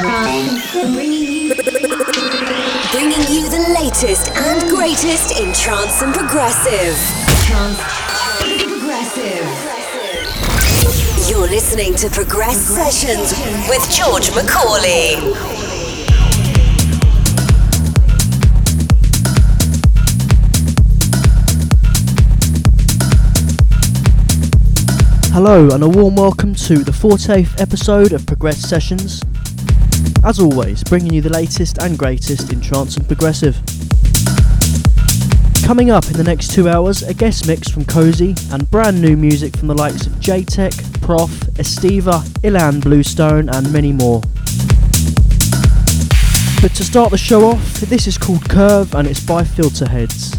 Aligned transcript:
Bringing 0.00 0.24
you 3.28 3.50
the 3.50 3.76
latest 3.78 4.30
and 4.30 4.70
greatest 4.70 5.38
in 5.38 5.52
trance 5.52 6.00
and 6.00 6.14
progressive. 6.14 6.96
Trance 7.44 7.78
progressive. 8.62 9.44
You're 11.28 11.46
listening 11.46 11.94
to 11.96 12.08
Progress 12.08 12.56
Sessions 12.56 13.34
with 13.68 13.86
George 13.90 14.34
Macaulay. 14.34 15.16
Hello, 25.34 25.68
and 25.70 25.82
a 25.82 25.88
warm 25.88 26.14
welcome 26.16 26.54
to 26.54 26.82
the 26.82 26.92
40th 26.92 27.60
episode 27.60 28.14
of 28.14 28.26
Progress 28.26 28.58
Sessions. 28.58 29.22
As 30.24 30.38
always, 30.38 30.84
bringing 30.84 31.12
you 31.12 31.20
the 31.20 31.32
latest 31.32 31.78
and 31.78 31.98
greatest 31.98 32.52
in 32.52 32.60
trance 32.60 32.96
and 32.96 33.06
progressive. 33.06 33.60
Coming 35.64 35.90
up 35.90 36.06
in 36.06 36.14
the 36.14 36.24
next 36.24 36.50
two 36.52 36.68
hours, 36.68 37.02
a 37.02 37.14
guest 37.14 37.46
mix 37.46 37.68
from 37.68 37.84
Cozy 37.84 38.34
and 38.50 38.70
brand 38.70 39.00
new 39.00 39.16
music 39.16 39.56
from 39.56 39.68
the 39.68 39.74
likes 39.74 40.06
of 40.06 40.12
Jaytech, 40.14 41.00
Prof, 41.00 41.30
Estiva, 41.54 42.22
Ilan 42.42 42.80
Bluestone, 42.82 43.48
and 43.48 43.72
many 43.72 43.92
more. 43.92 44.20
But 46.60 46.74
to 46.76 46.84
start 46.84 47.10
the 47.10 47.18
show 47.18 47.46
off, 47.46 47.74
this 47.80 48.06
is 48.06 48.18
called 48.18 48.48
Curve 48.48 48.94
and 48.94 49.08
it's 49.08 49.24
by 49.24 49.42
Filterheads. 49.42 50.38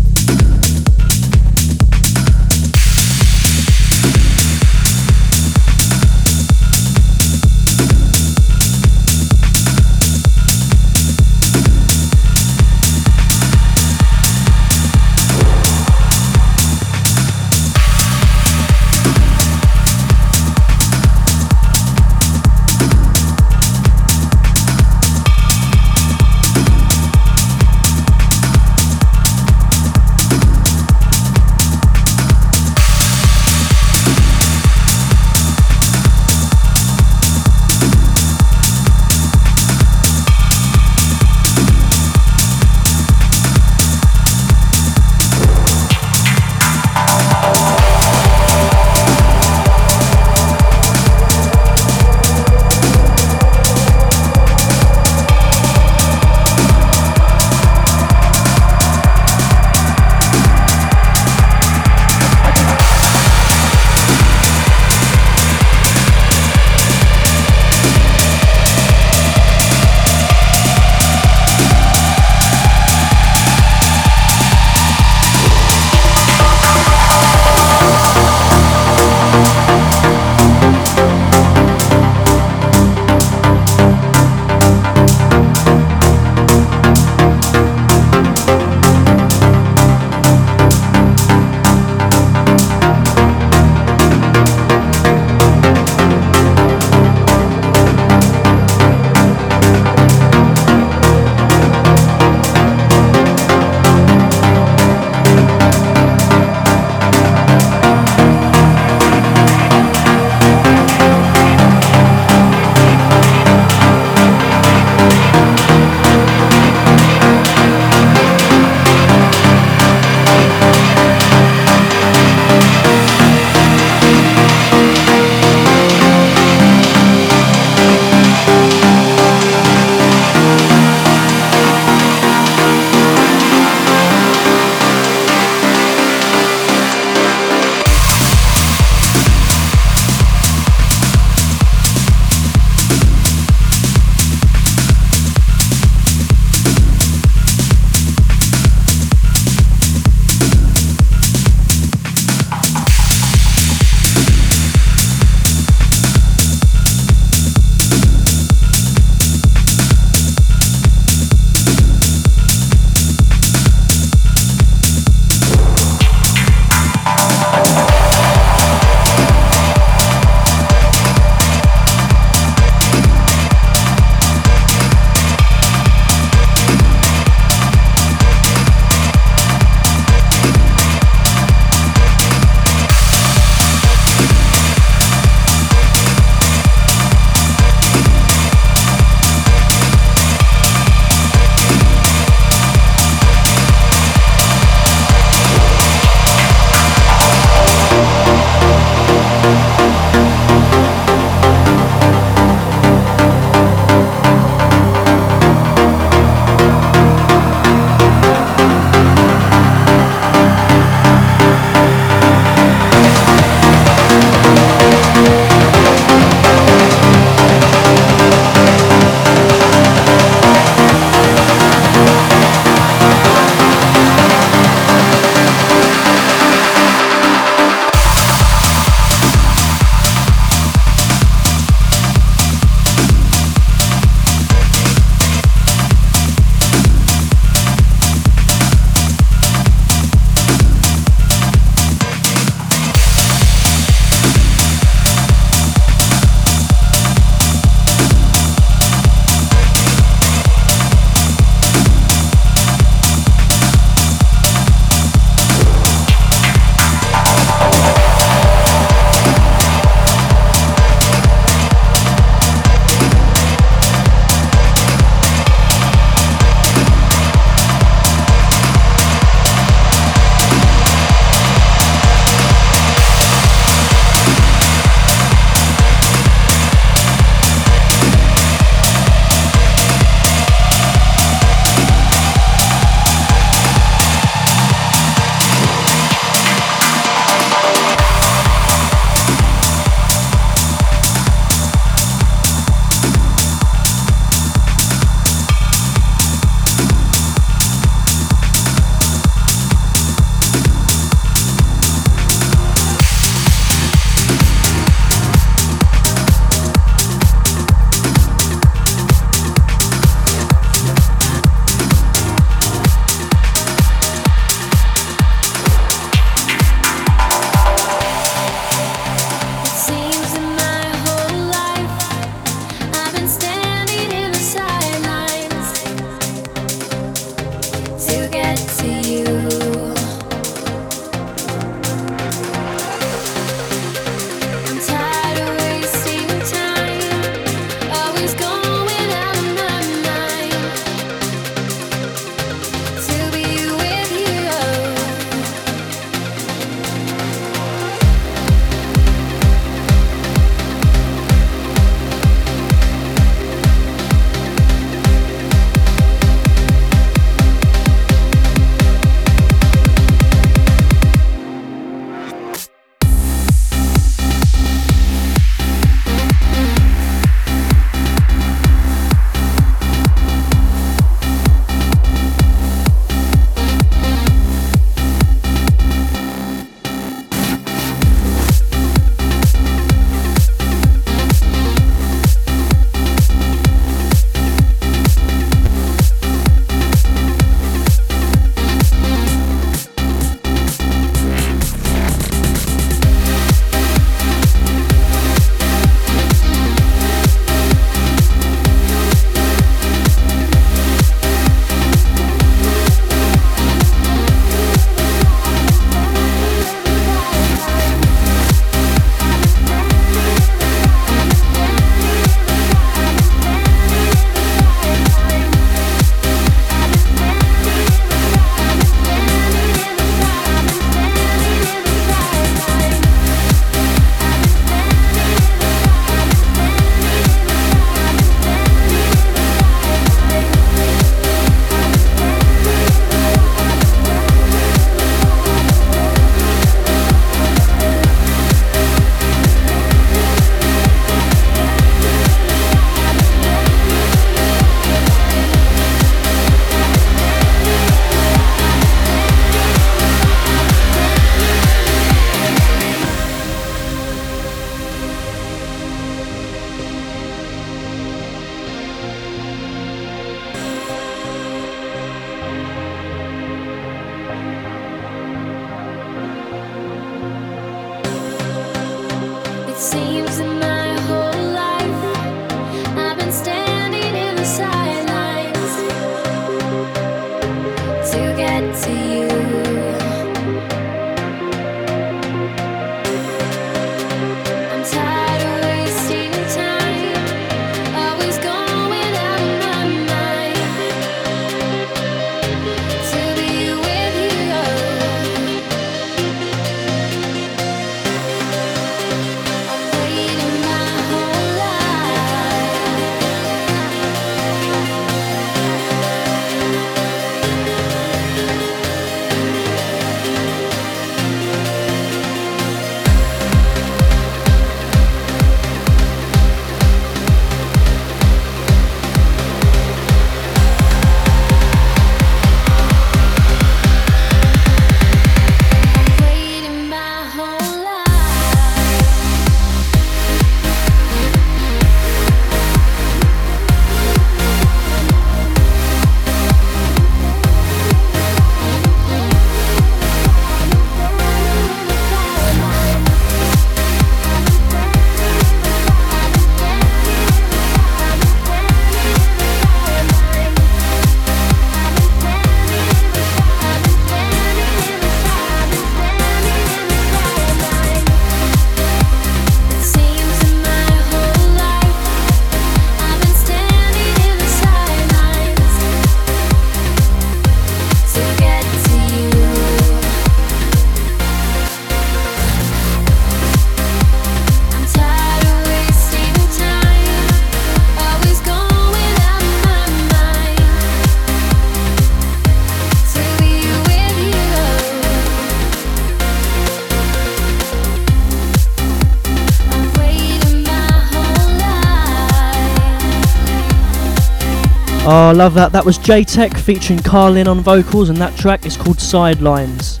Oh, 595.16 595.32
love 595.32 595.54
that. 595.54 595.70
That 595.70 595.84
was 595.84 595.96
Jaytech 595.96 596.58
featuring 596.58 596.98
Carlin 596.98 597.46
on 597.46 597.60
vocals, 597.60 598.08
and 598.08 598.18
that 598.18 598.36
track 598.36 598.66
is 598.66 598.76
called 598.76 598.98
Sidelines. 598.98 600.00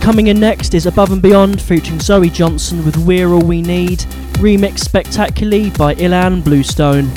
Coming 0.00 0.28
in 0.28 0.38
next 0.38 0.74
is 0.74 0.86
Above 0.86 1.10
and 1.10 1.20
Beyond 1.20 1.60
featuring 1.60 1.98
Zoe 1.98 2.30
Johnson 2.30 2.84
with 2.84 2.96
We're 2.96 3.30
All 3.30 3.42
We 3.42 3.60
Need, 3.60 3.98
remixed 4.38 4.84
spectacularly 4.84 5.70
by 5.70 5.96
Ilan 5.96 6.44
Bluestone. 6.44 7.10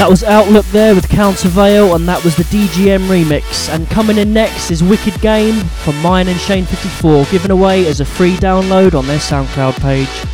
That 0.00 0.08
was 0.08 0.24
Outlook 0.24 0.64
there 0.68 0.94
with 0.94 1.10
Countervail, 1.10 1.94
and 1.94 2.08
that 2.08 2.24
was 2.24 2.34
the 2.34 2.44
DGM 2.44 3.00
remix. 3.00 3.68
And 3.68 3.86
coming 3.90 4.16
in 4.16 4.32
next 4.32 4.70
is 4.70 4.82
Wicked 4.82 5.20
Game 5.20 5.56
from 5.84 5.92
Myon 5.96 6.26
and 6.26 6.40
Shane 6.40 6.64
54, 6.64 7.26
given 7.26 7.50
away 7.50 7.86
as 7.86 8.00
a 8.00 8.06
free 8.06 8.34
download 8.36 8.94
on 8.94 9.06
their 9.06 9.18
SoundCloud 9.18 9.78
page. 9.82 10.29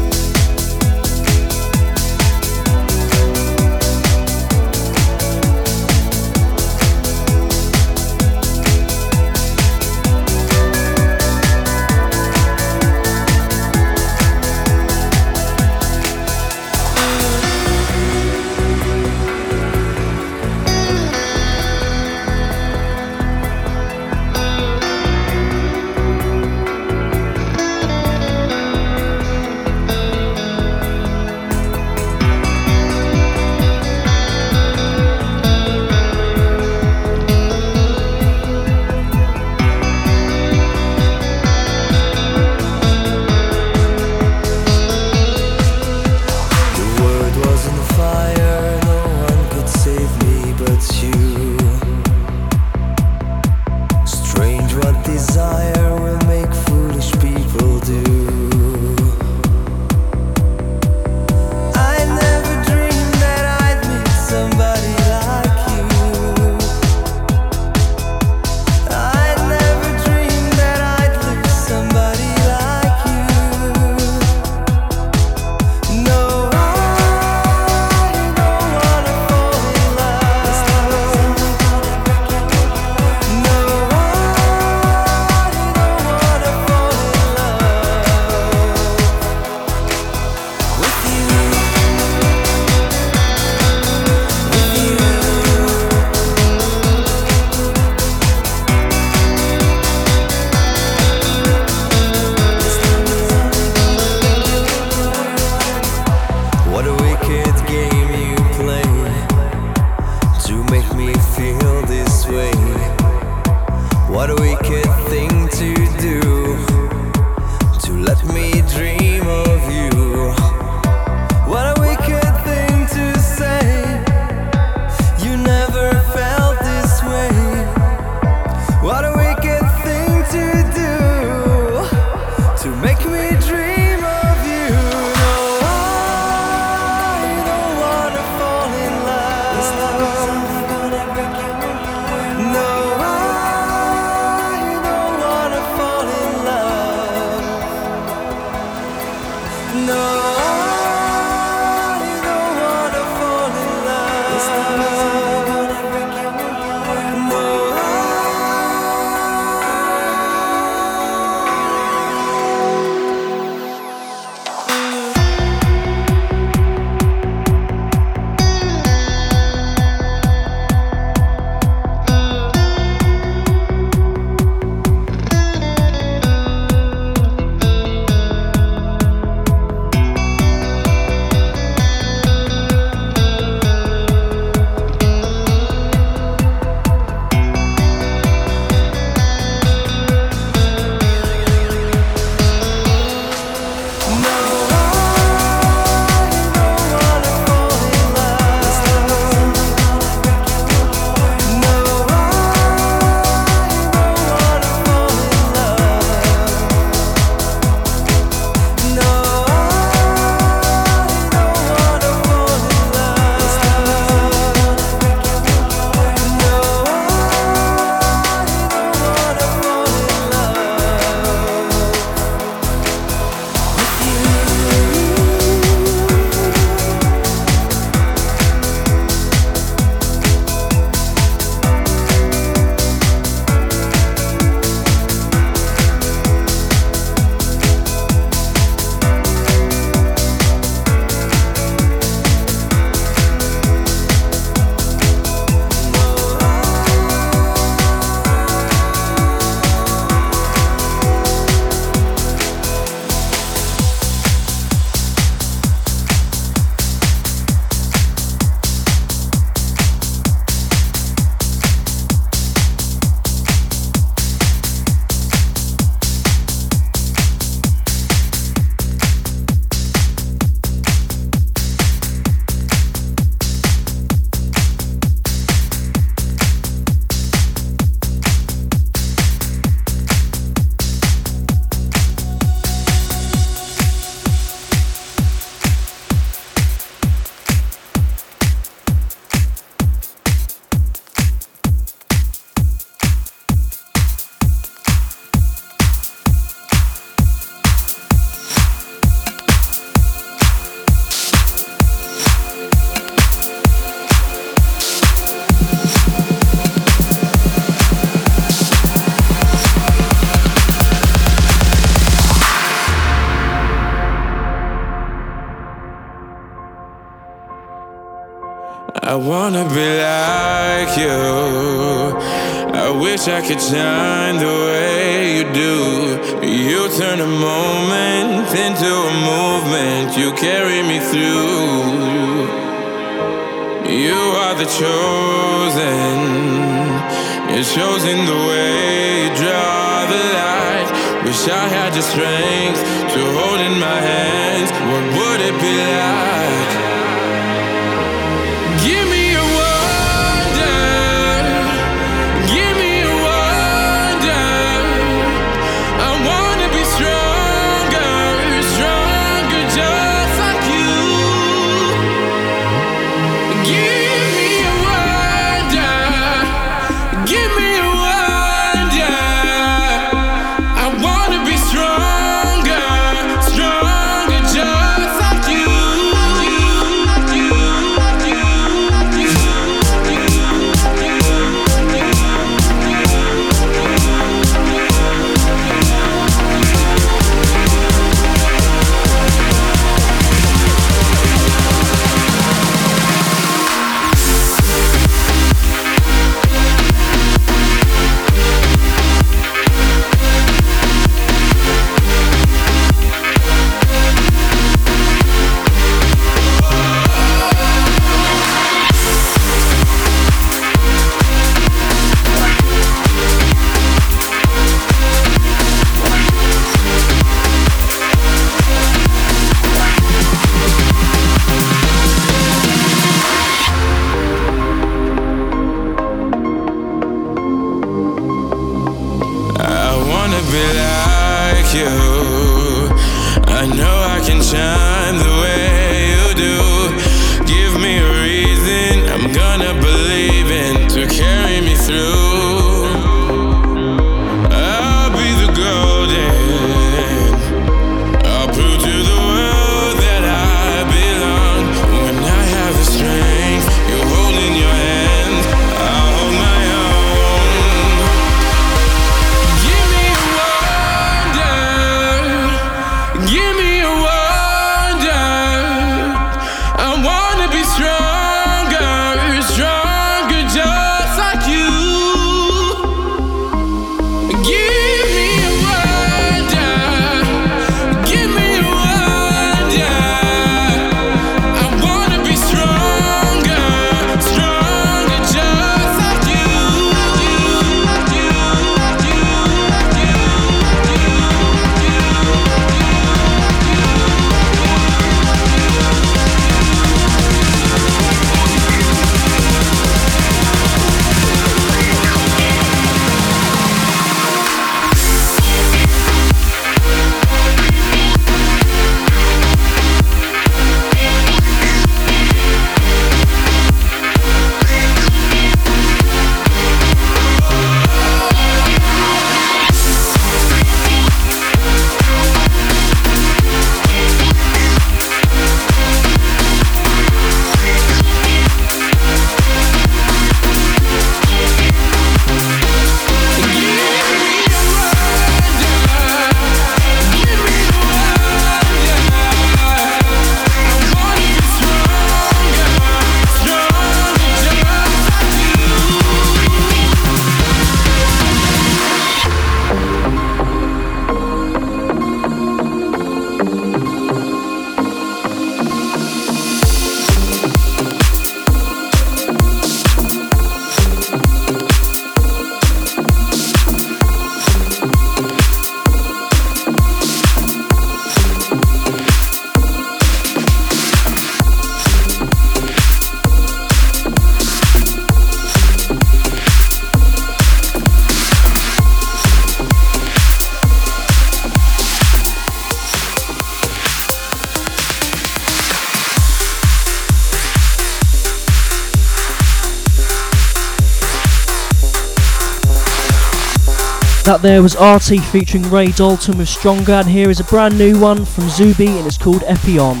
That 594.24 594.40
there 594.40 594.62
was 594.62 594.76
RT 594.76 595.20
featuring 595.32 595.68
Ray 595.68 595.90
Dalton 595.90 596.38
with 596.38 596.48
Stronger, 596.48 596.92
and 596.92 597.08
here 597.08 597.28
is 597.28 597.40
a 597.40 597.44
brand 597.44 597.76
new 597.76 597.98
one 597.98 598.24
from 598.24 598.44
Zubi 598.44 598.86
and 598.86 599.04
it's 599.04 599.18
called 599.18 599.42
Epion. 599.42 600.00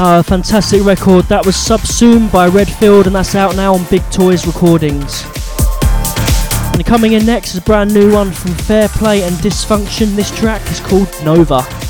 Uh, 0.00 0.22
fantastic 0.22 0.84
record. 0.84 1.24
That 1.24 1.44
was 1.44 1.56
Subsumed 1.56 2.30
by 2.30 2.46
Redfield, 2.46 3.08
and 3.08 3.16
that's 3.16 3.34
out 3.34 3.56
now 3.56 3.74
on 3.74 3.84
Big 3.90 4.08
Toys 4.12 4.46
Recordings. 4.46 5.24
And 6.72 6.86
coming 6.86 7.14
in 7.14 7.26
next 7.26 7.54
is 7.54 7.58
a 7.58 7.62
brand 7.62 7.92
new 7.92 8.12
one 8.12 8.30
from 8.30 8.52
Fairplay 8.52 9.22
and 9.22 9.34
Dysfunction. 9.38 10.14
This 10.14 10.30
track 10.38 10.62
is 10.70 10.78
called 10.78 11.12
Nova. 11.24 11.87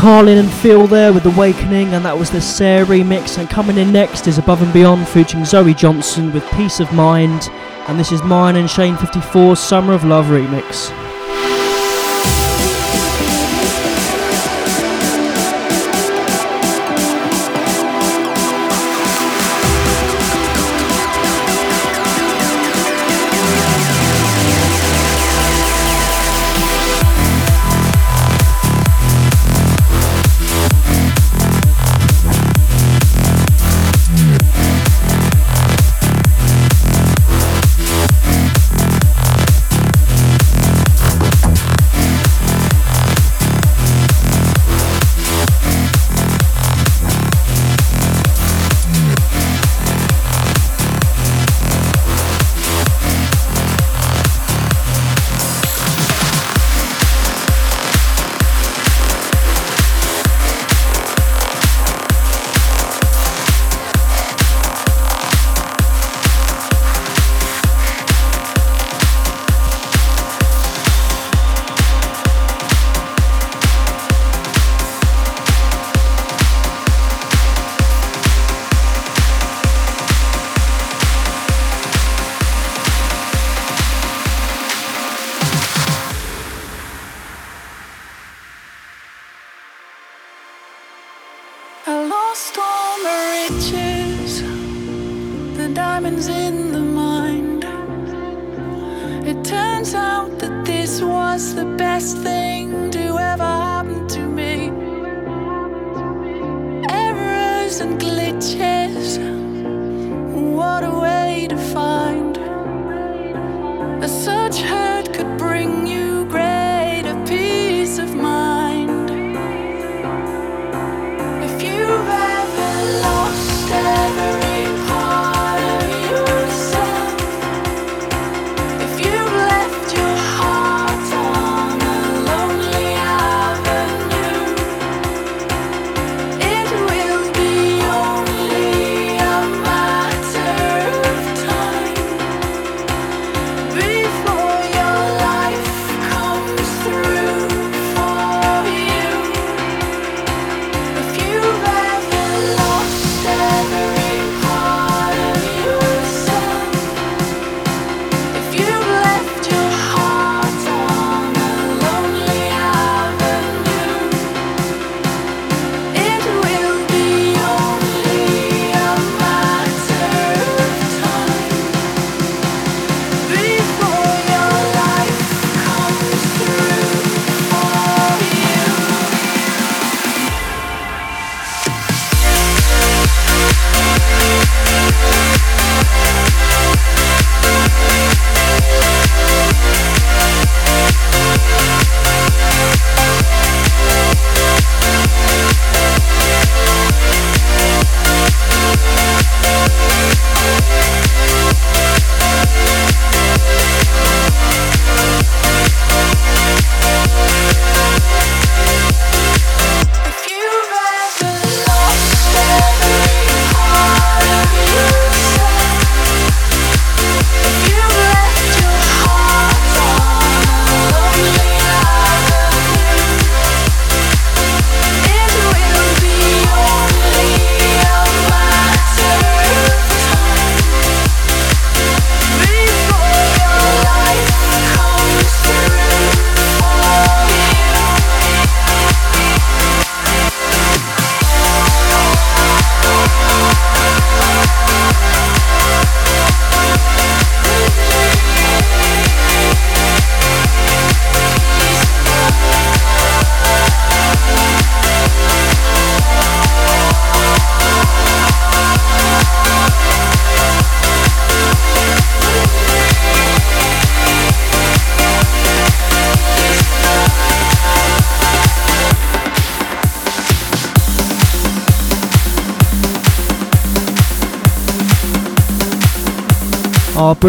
Carlin 0.00 0.38
and 0.38 0.50
Phil 0.50 0.86
there 0.86 1.12
with 1.12 1.26
Awakening, 1.26 1.88
and 1.88 2.02
that 2.06 2.18
was 2.18 2.30
the 2.30 2.40
Sarah 2.40 2.86
remix. 2.86 3.36
And 3.36 3.50
coming 3.50 3.76
in 3.76 3.92
next 3.92 4.26
is 4.26 4.38
Above 4.38 4.62
and 4.62 4.72
Beyond 4.72 5.06
featuring 5.06 5.44
Zoe 5.44 5.74
Johnson 5.74 6.32
with 6.32 6.50
Peace 6.52 6.80
of 6.80 6.90
Mind, 6.90 7.50
and 7.86 8.00
this 8.00 8.10
is 8.10 8.22
mine 8.22 8.56
and 8.56 8.70
Shane 8.70 8.96
54's 8.96 9.60
Summer 9.60 9.92
of 9.92 10.02
Love 10.04 10.28
remix. 10.28 10.99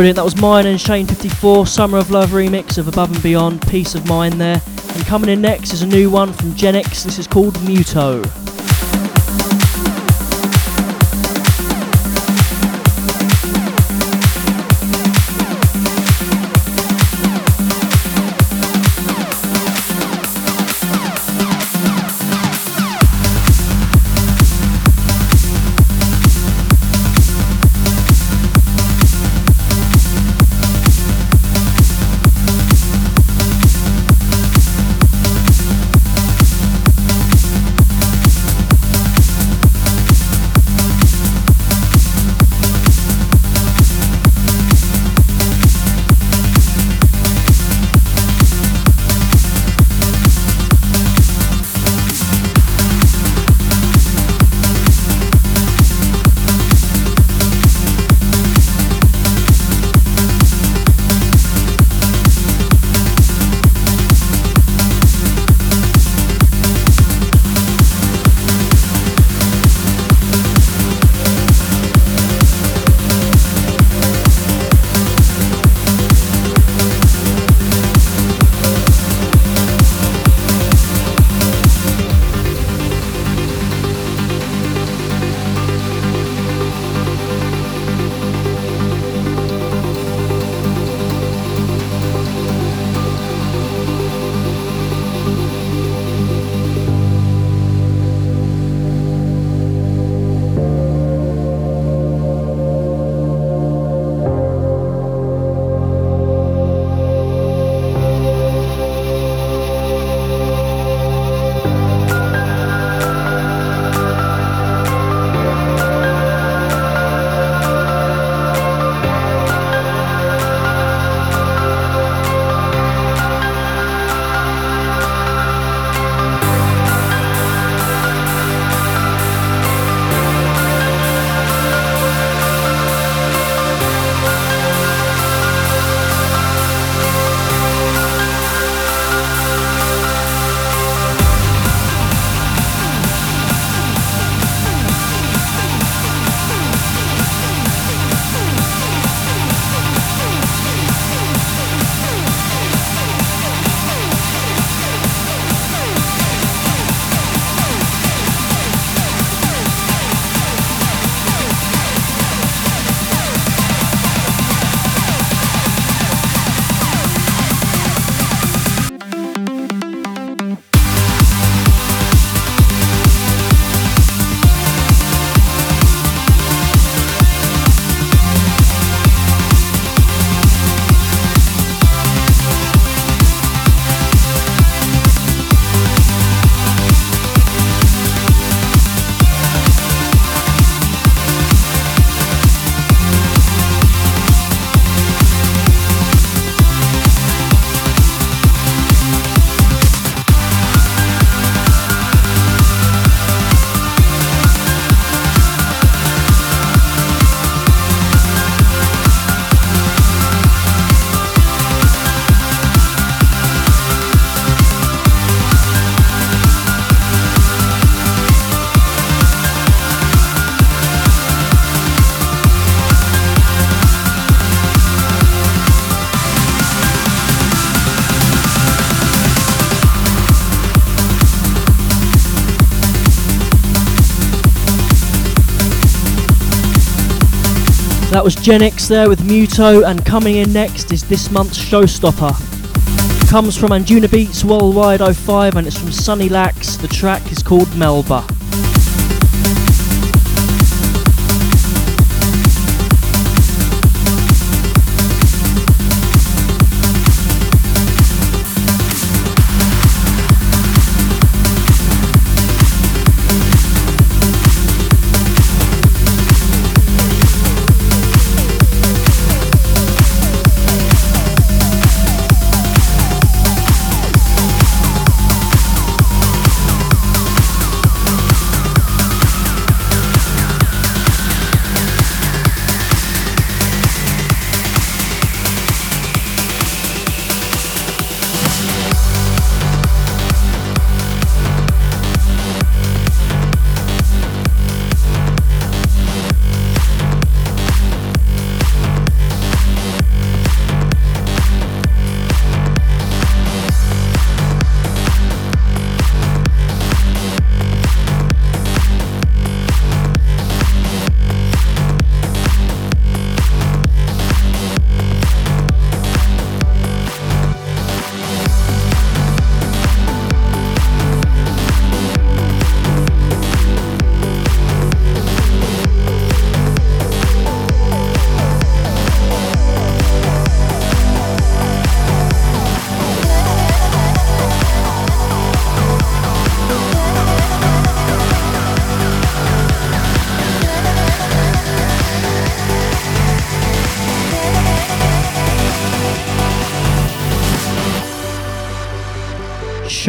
Brilliant. 0.02 0.16
That 0.16 0.26
was 0.26 0.42
mine 0.42 0.66
and 0.66 0.82
Shane 0.82 1.06
54, 1.06 1.68
Summer 1.68 2.00
of 2.00 2.10
Love 2.10 2.32
remix 2.32 2.80
of 2.80 2.88
Above 2.88 3.12
and 3.14 3.22
Beyond, 3.22 3.62
Peace 3.68 3.94
of 3.94 4.08
Mind 4.08 4.42
there. 4.42 4.60
And 4.96 5.06
coming 5.06 5.30
in 5.30 5.42
next 5.42 5.74
is 5.74 5.84
a 5.84 5.86
new 5.86 6.10
one 6.10 6.34
from 6.34 6.54
Genix. 6.54 7.04
This 7.04 7.20
is 7.20 7.28
called 7.28 7.54
Muto. 7.58 8.41
That 238.22 238.26
was 238.26 238.36
Genix 238.36 238.88
there 238.88 239.10
with 239.10 239.22
Muto, 239.22 239.84
and 239.84 240.06
coming 240.06 240.36
in 240.36 240.54
next 240.54 240.94
is 240.94 241.02
this 241.04 241.32
month's 241.32 241.58
showstopper. 241.58 242.32
Comes 243.28 243.58
from 243.58 243.72
Anjunabeats 243.72 244.44
Worldwide 244.44 245.00
05 245.00 245.56
and 245.56 245.66
it's 245.66 245.80
from 245.80 245.92
Sunny 245.92 246.30
Lax. 246.30 246.76
The 246.76 246.88
track 246.88 247.32
is 247.32 247.42
called 247.42 247.76
Melba. 247.76 248.24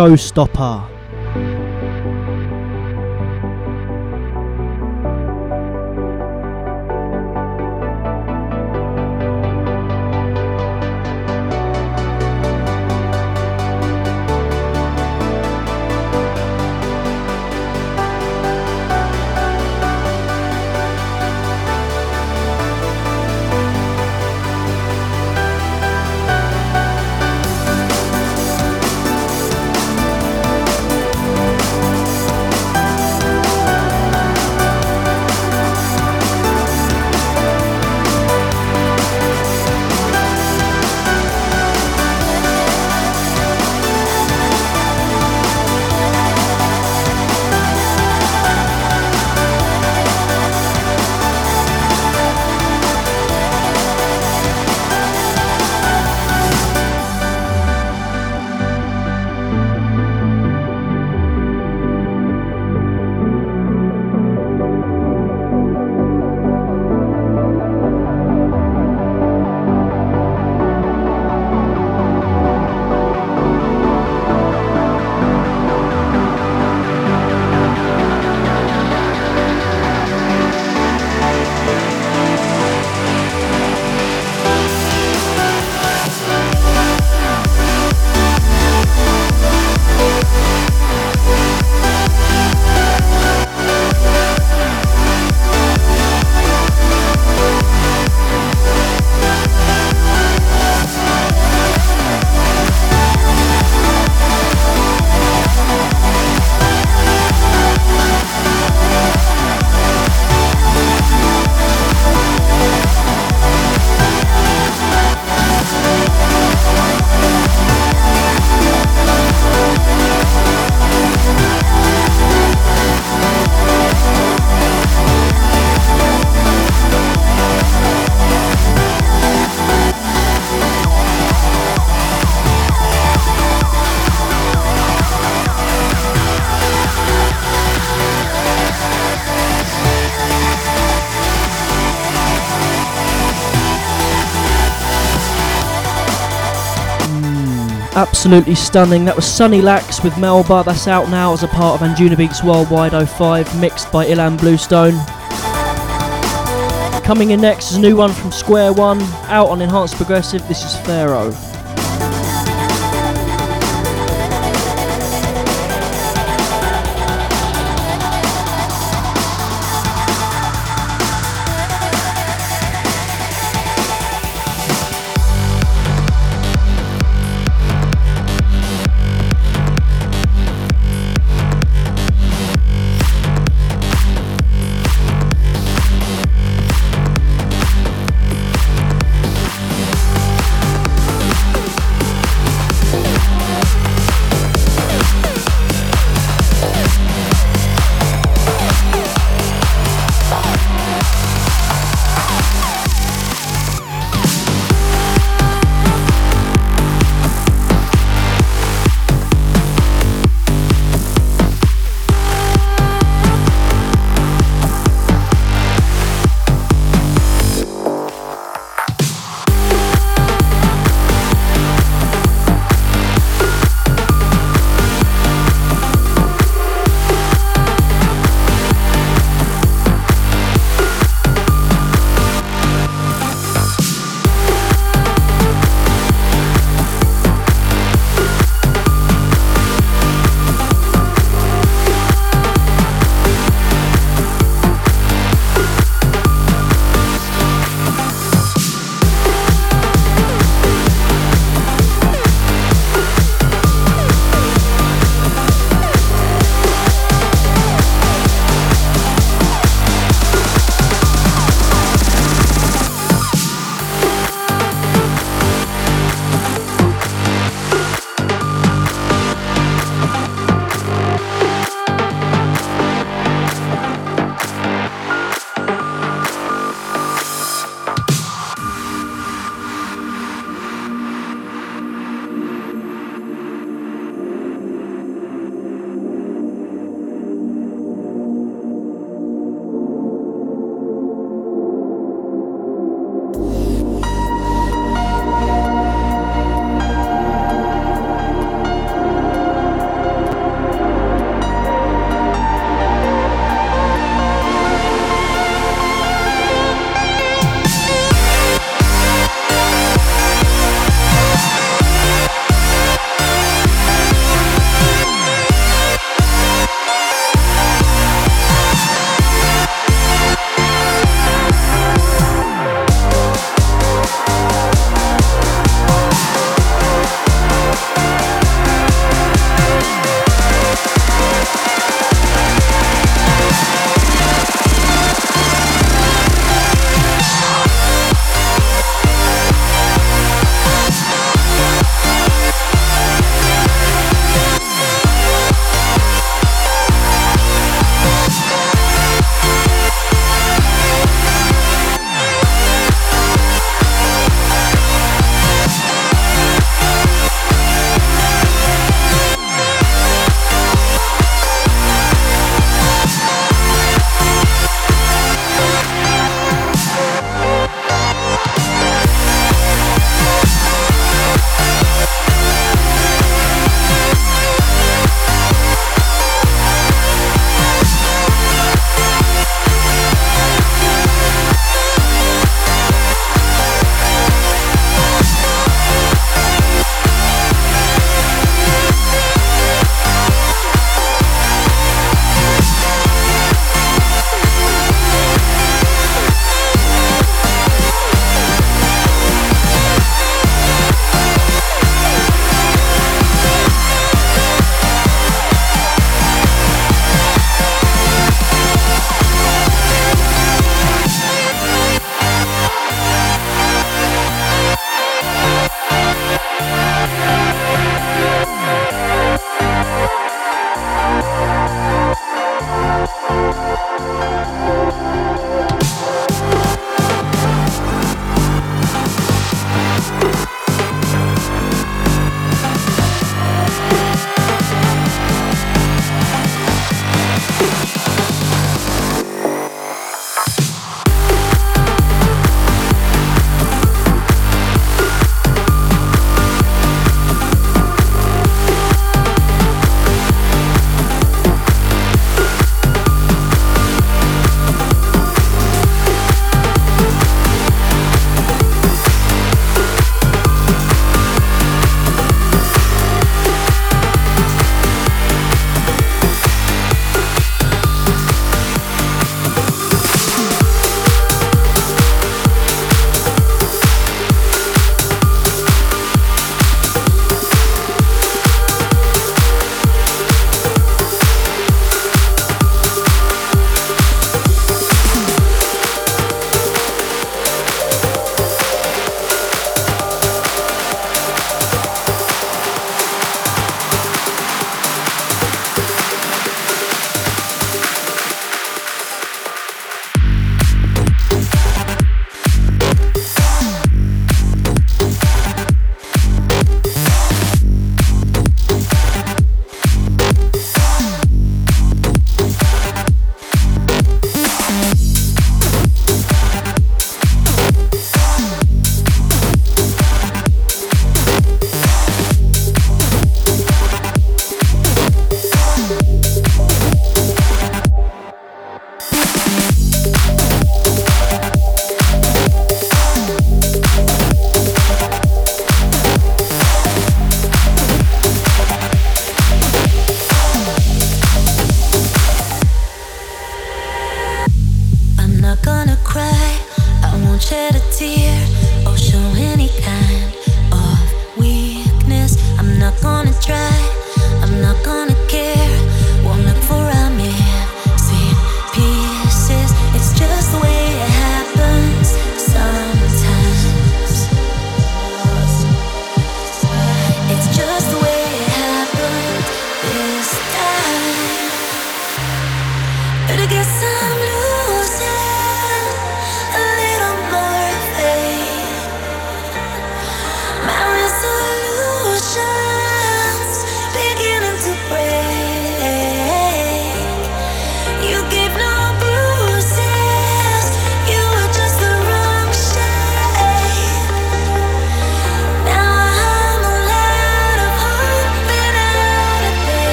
Showstopper. 0.00 0.89
Absolutely 148.10 148.56
stunning. 148.56 149.04
That 149.04 149.14
was 149.14 149.24
Sunny 149.24 149.62
Lax 149.62 150.02
with 150.02 150.18
Melba. 150.18 150.64
That's 150.66 150.88
out 150.88 151.08
now 151.10 151.32
as 151.32 151.44
a 151.44 151.48
part 151.48 151.80
of 151.80 151.88
Anjunabeats 151.88 152.44
Worldwide 152.44 152.92
05, 153.08 153.60
mixed 153.60 153.90
by 153.92 154.04
Ilan 154.04 154.36
Bluestone. 154.36 154.94
Coming 157.04 157.30
in 157.30 157.40
next 157.40 157.70
is 157.70 157.76
a 157.76 157.80
new 157.80 157.96
one 157.96 158.12
from 158.12 158.32
Square 158.32 158.72
One, 158.74 159.00
out 159.28 159.48
on 159.48 159.62
Enhanced 159.62 159.96
Progressive. 159.96 160.46
This 160.48 160.64
is 160.64 160.76
Pharaoh. 160.80 161.49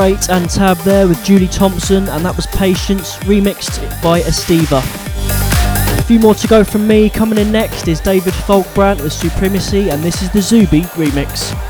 And 0.00 0.48
Tab 0.48 0.78
there 0.78 1.06
with 1.06 1.22
Julie 1.22 1.46
Thompson, 1.46 2.08
and 2.08 2.24
that 2.24 2.34
was 2.34 2.46
Patience, 2.46 3.16
remixed 3.18 3.80
by 4.02 4.22
Estiva. 4.22 4.78
A 5.98 6.02
few 6.04 6.18
more 6.18 6.34
to 6.36 6.48
go 6.48 6.64
from 6.64 6.86
me. 6.86 7.10
Coming 7.10 7.36
in 7.36 7.52
next 7.52 7.86
is 7.86 8.00
David 8.00 8.32
Falkbrandt 8.32 9.02
with 9.02 9.12
Supremacy, 9.12 9.90
and 9.90 10.02
this 10.02 10.22
is 10.22 10.30
the 10.30 10.40
Zuby 10.40 10.84
remix. 10.96 11.69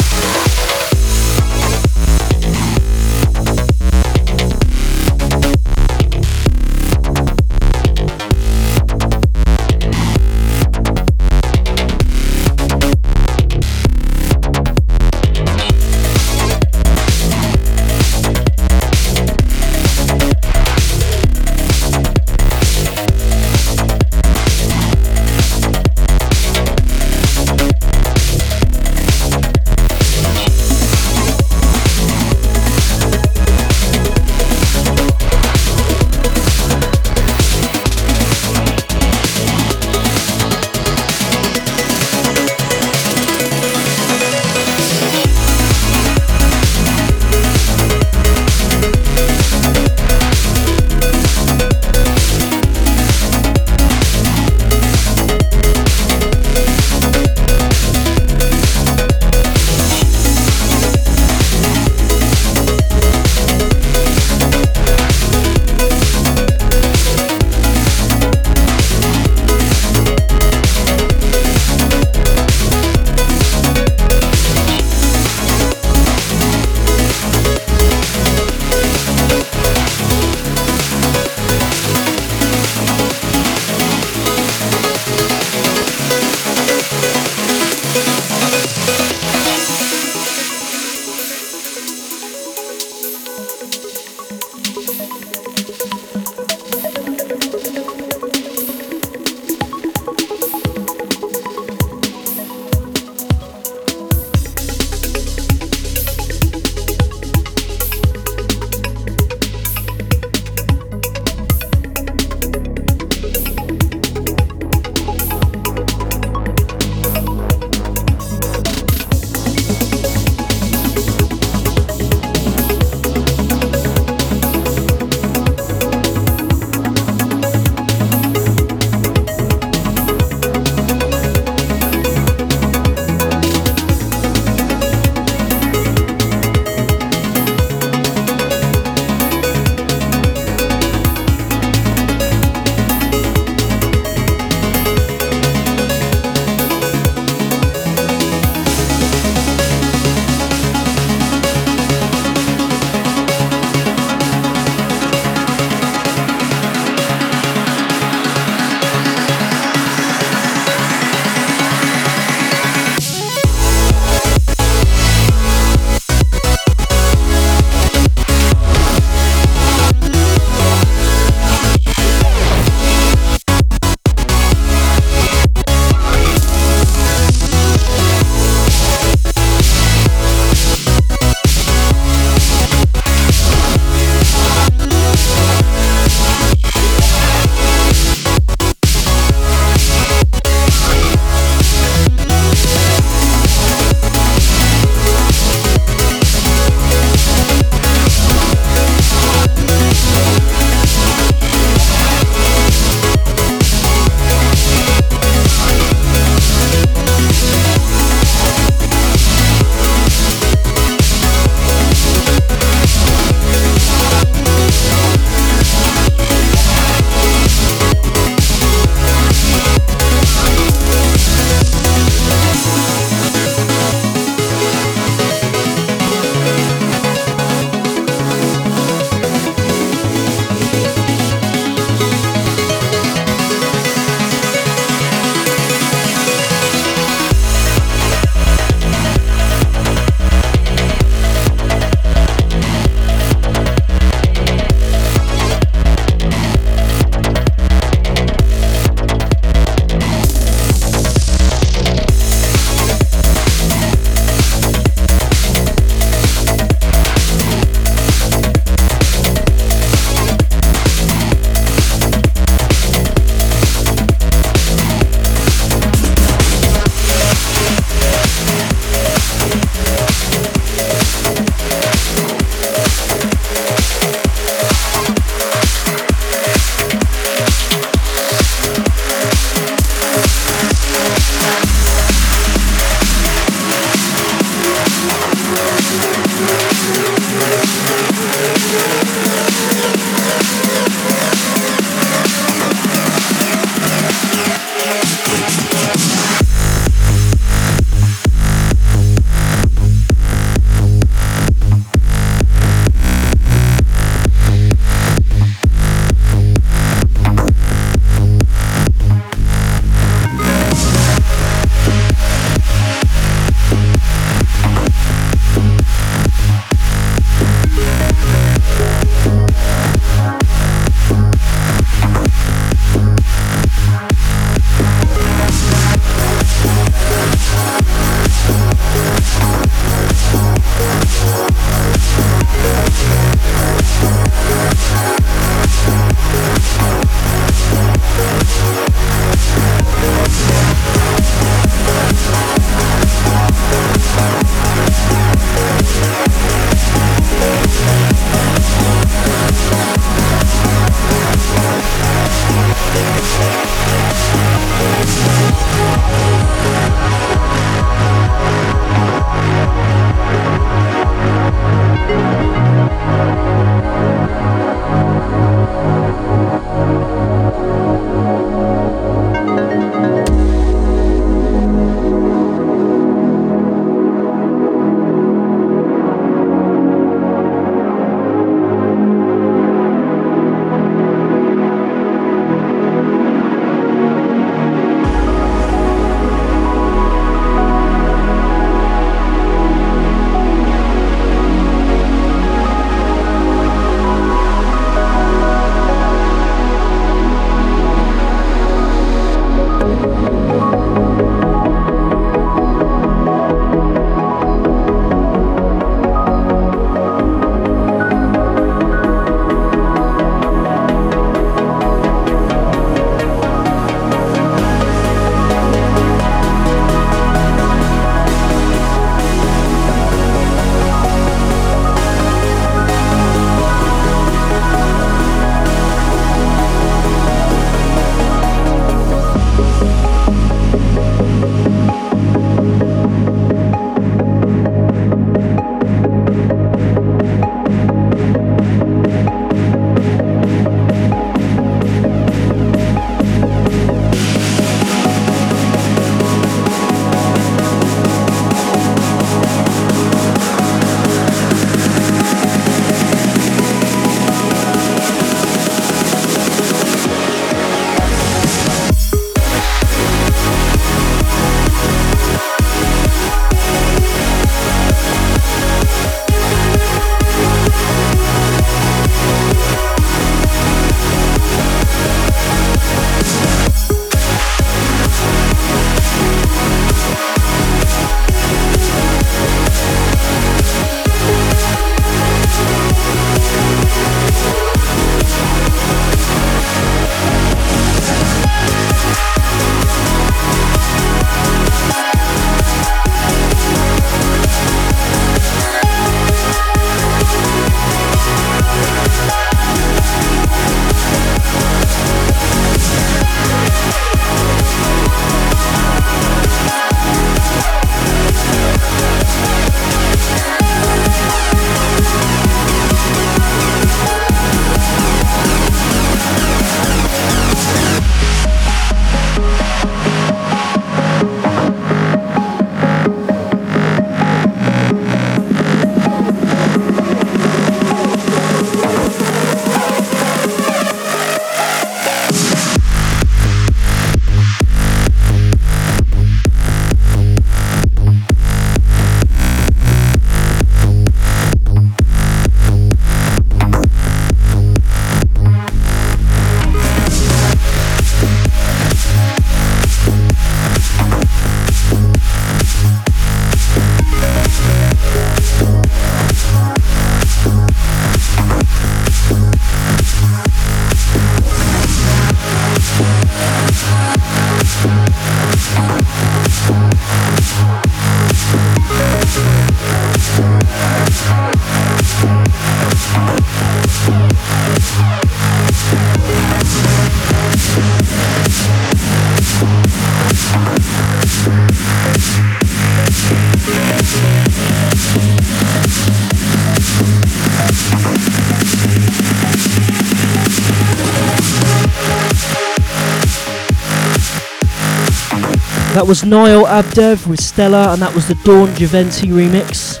That 595.94 596.08
was 596.08 596.24
Niall 596.24 596.64
Abdev 596.64 597.28
with 597.28 597.40
Stella, 597.40 597.92
and 597.92 598.02
that 598.02 598.12
was 598.16 598.26
the 598.26 598.34
Dawn 598.42 598.66
Javenti 598.70 599.30
remix. 599.30 600.00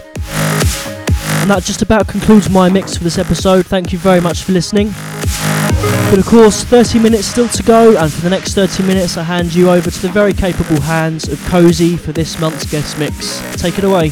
And 1.40 1.48
that 1.48 1.62
just 1.62 1.82
about 1.82 2.08
concludes 2.08 2.50
my 2.50 2.68
mix 2.68 2.96
for 2.96 3.04
this 3.04 3.16
episode. 3.16 3.64
Thank 3.64 3.92
you 3.92 3.98
very 4.00 4.20
much 4.20 4.42
for 4.42 4.50
listening. 4.50 4.88
But 6.10 6.18
of 6.18 6.26
course, 6.26 6.64
30 6.64 6.98
minutes 6.98 7.28
still 7.28 7.48
to 7.48 7.62
go, 7.62 7.96
and 7.96 8.12
for 8.12 8.22
the 8.22 8.30
next 8.30 8.54
30 8.54 8.82
minutes, 8.82 9.16
I 9.16 9.22
hand 9.22 9.54
you 9.54 9.70
over 9.70 9.88
to 9.88 10.02
the 10.02 10.08
very 10.08 10.32
capable 10.32 10.80
hands 10.80 11.28
of 11.28 11.38
Cozy 11.44 11.96
for 11.96 12.10
this 12.10 12.40
month's 12.40 12.68
guest 12.68 12.98
mix. 12.98 13.40
Take 13.62 13.78
it 13.78 13.84
away. 13.84 14.10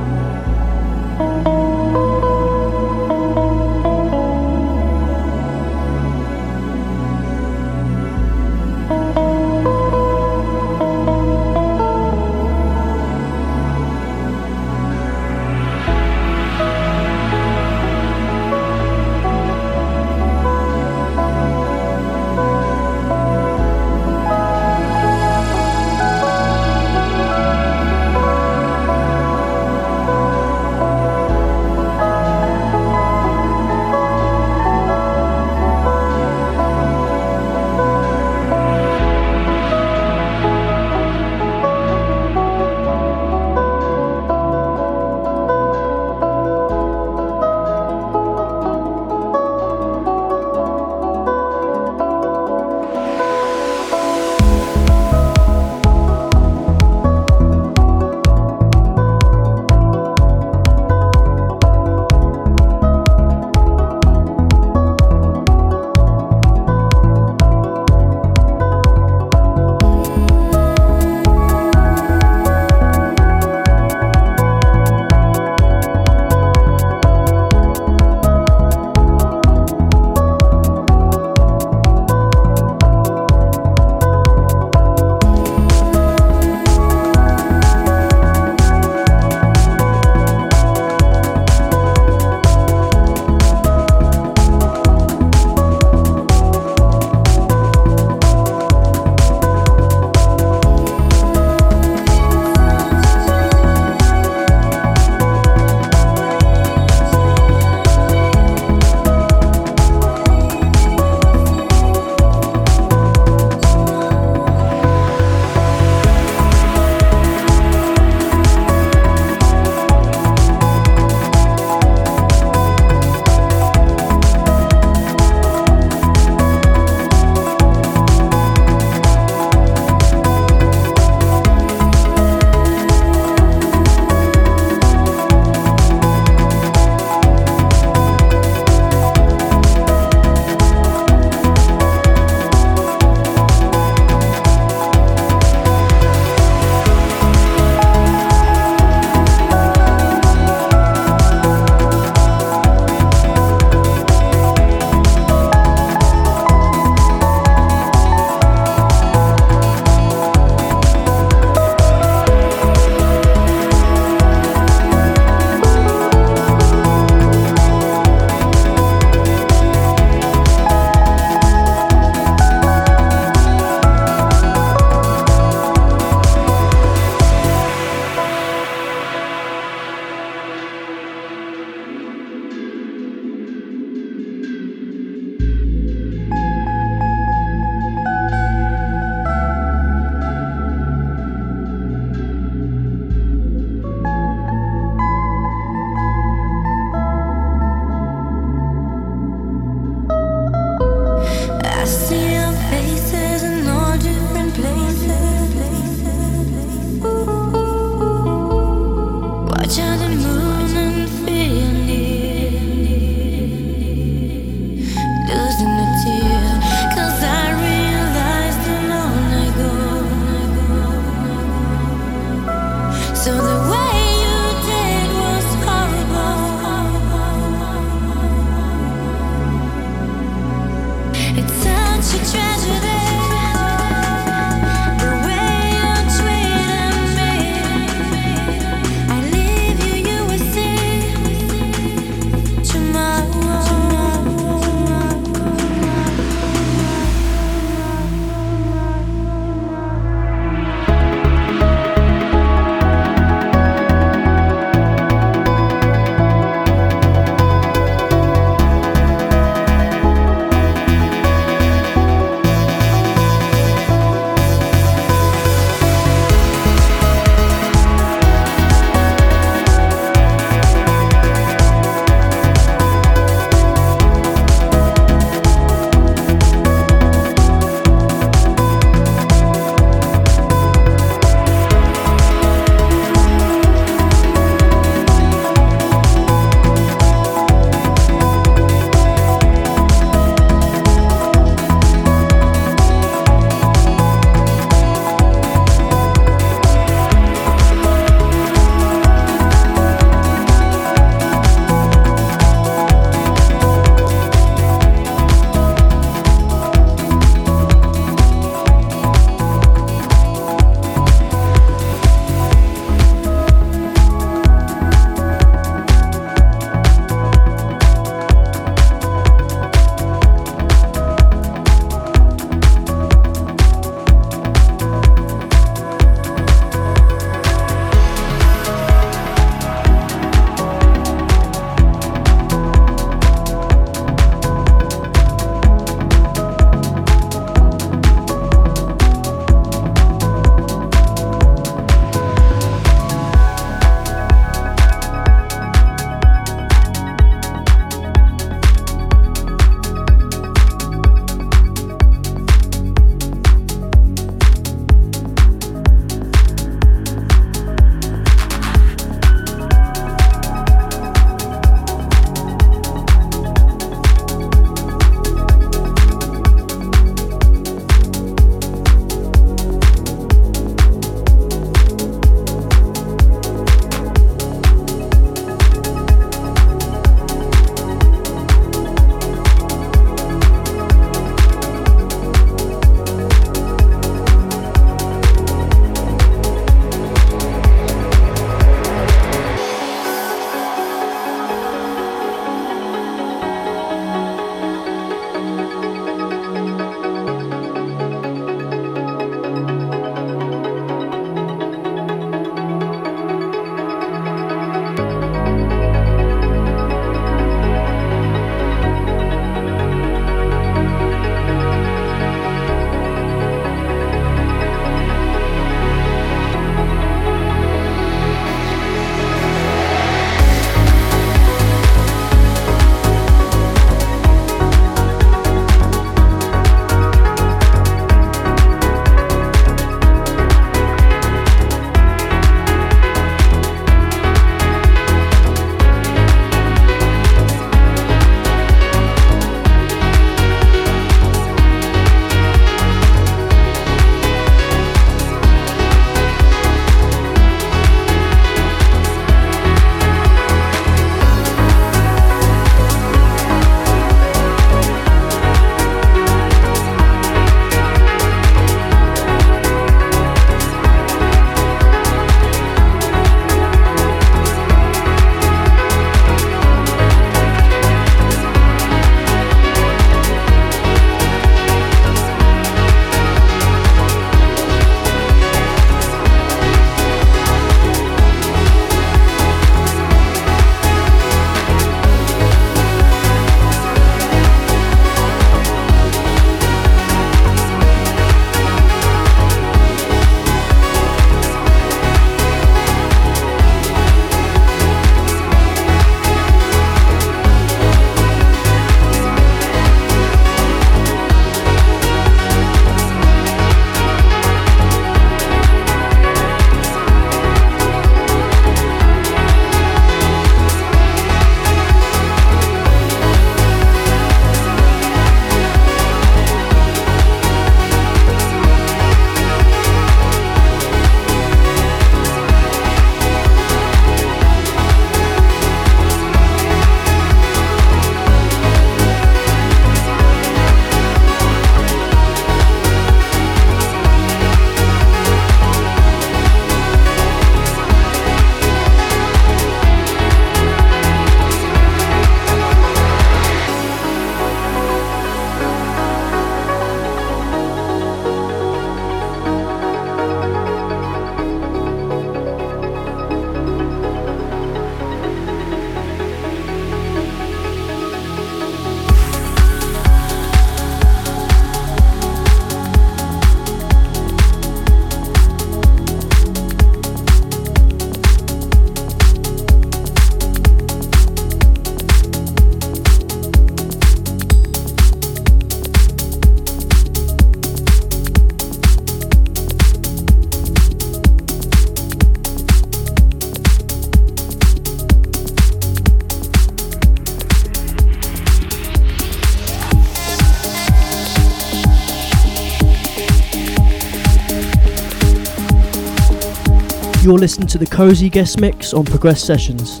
You're 597.30 597.38
listening 597.38 597.68
to 597.68 597.78
the 597.78 597.86
Cozy 597.86 598.28
Guest 598.28 598.60
Mix 598.60 598.92
on 598.92 599.04
Progress 599.04 599.40
Sessions. 599.40 600.00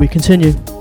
We 0.00 0.08
continue. 0.08 0.73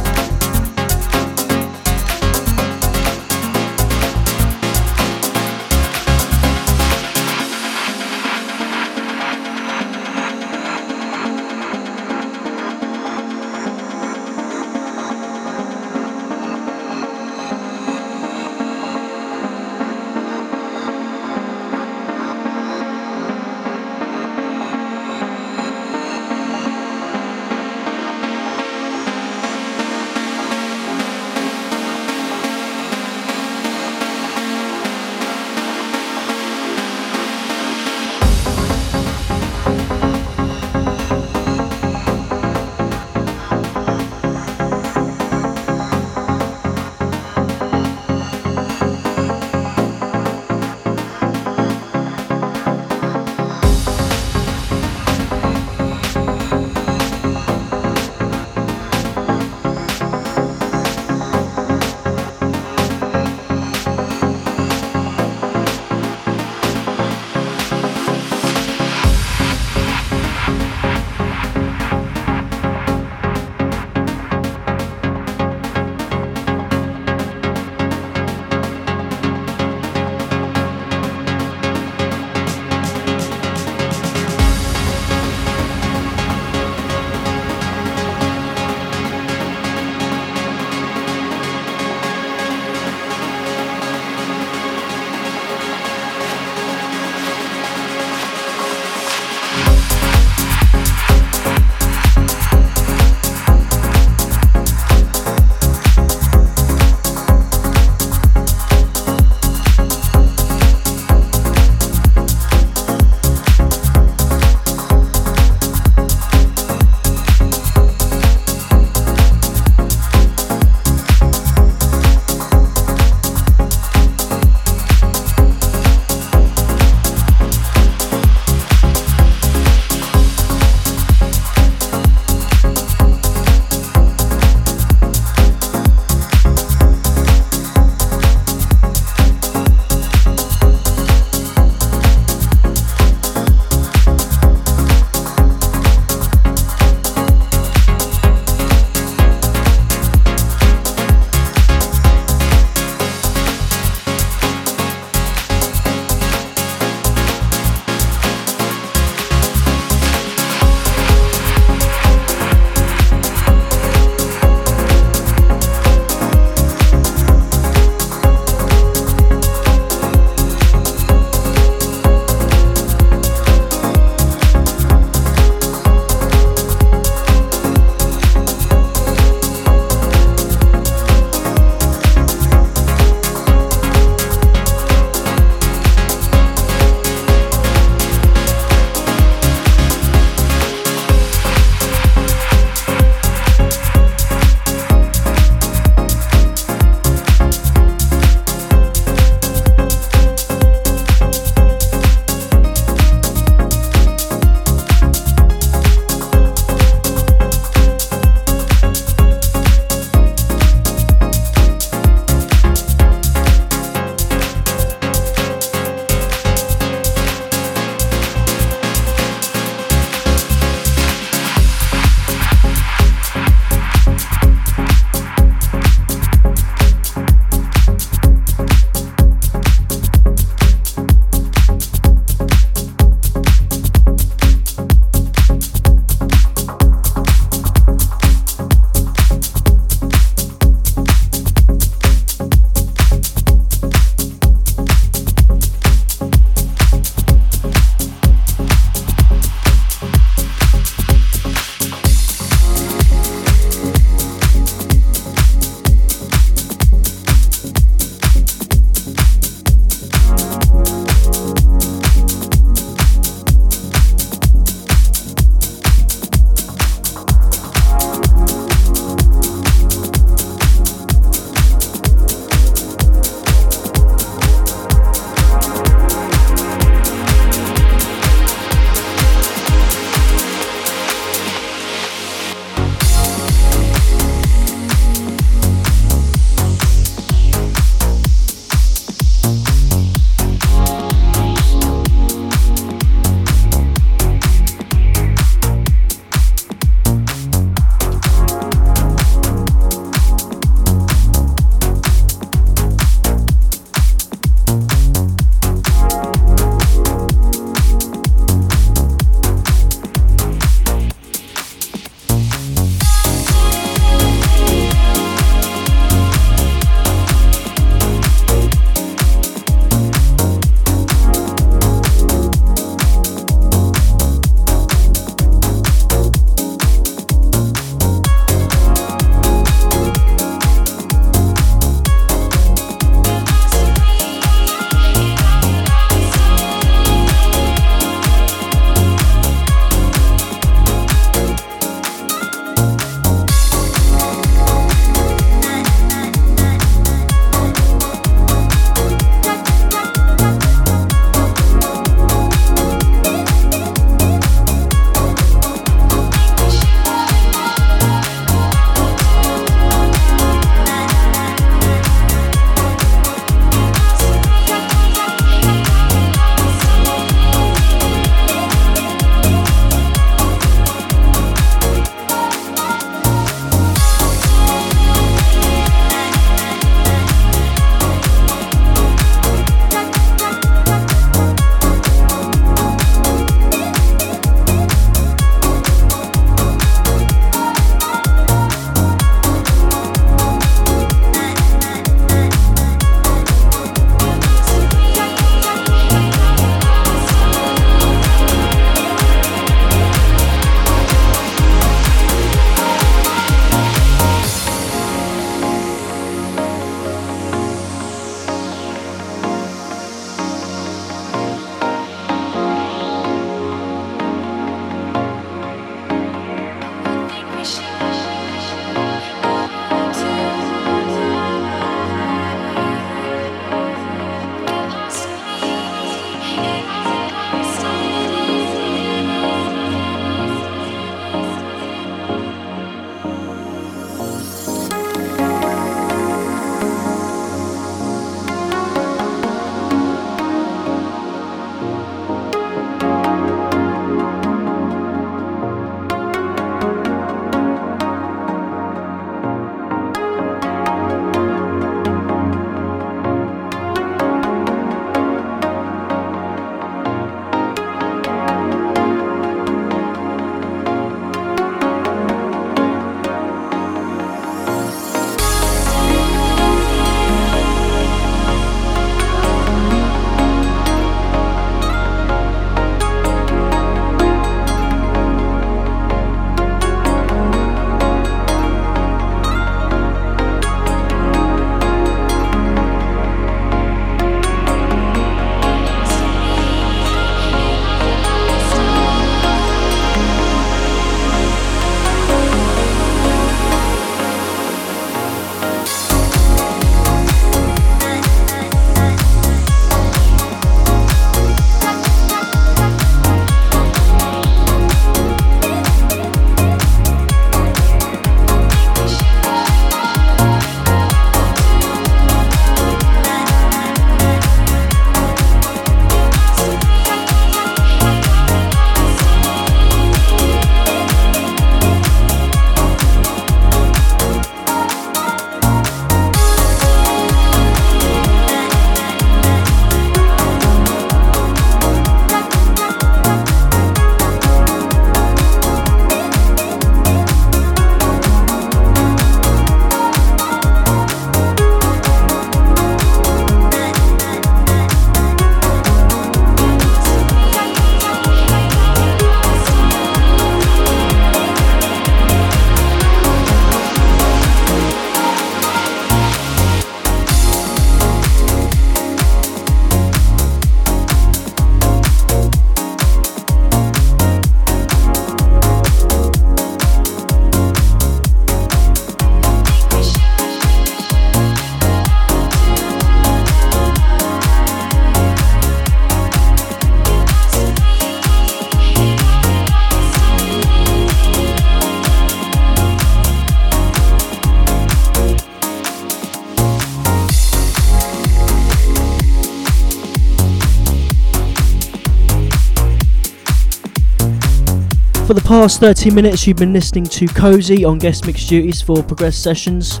For 595.32 595.40
the 595.40 595.48
past 595.48 595.80
30 595.80 596.10
minutes, 596.10 596.46
you've 596.46 596.58
been 596.58 596.74
listening 596.74 597.04
to 597.04 597.26
Cozy 597.26 597.86
on 597.86 597.96
guest 597.96 598.26
mix 598.26 598.46
duties 598.46 598.82
for 598.82 599.02
Progress 599.02 599.34
Sessions, 599.34 600.00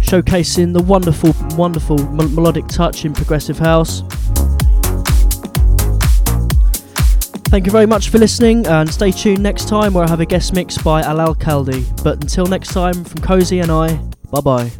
showcasing 0.00 0.72
the 0.72 0.80
wonderful, 0.80 1.34
wonderful 1.56 1.98
melodic 2.12 2.68
touch 2.68 3.04
in 3.04 3.12
progressive 3.12 3.58
house. 3.58 4.02
Thank 7.48 7.66
you 7.66 7.72
very 7.72 7.86
much 7.86 8.10
for 8.10 8.18
listening 8.18 8.64
and 8.68 8.88
stay 8.88 9.10
tuned 9.10 9.42
next 9.42 9.66
time 9.66 9.92
where 9.92 10.04
I 10.04 10.08
have 10.08 10.20
a 10.20 10.26
guest 10.26 10.54
mix 10.54 10.78
by 10.78 11.02
Alal 11.02 11.36
Kaldi. 11.36 12.04
But 12.04 12.22
until 12.22 12.46
next 12.46 12.68
time, 12.68 13.02
from 13.02 13.20
Cozy 13.22 13.58
and 13.58 13.72
I, 13.72 13.96
bye 14.30 14.40
bye. 14.40 14.70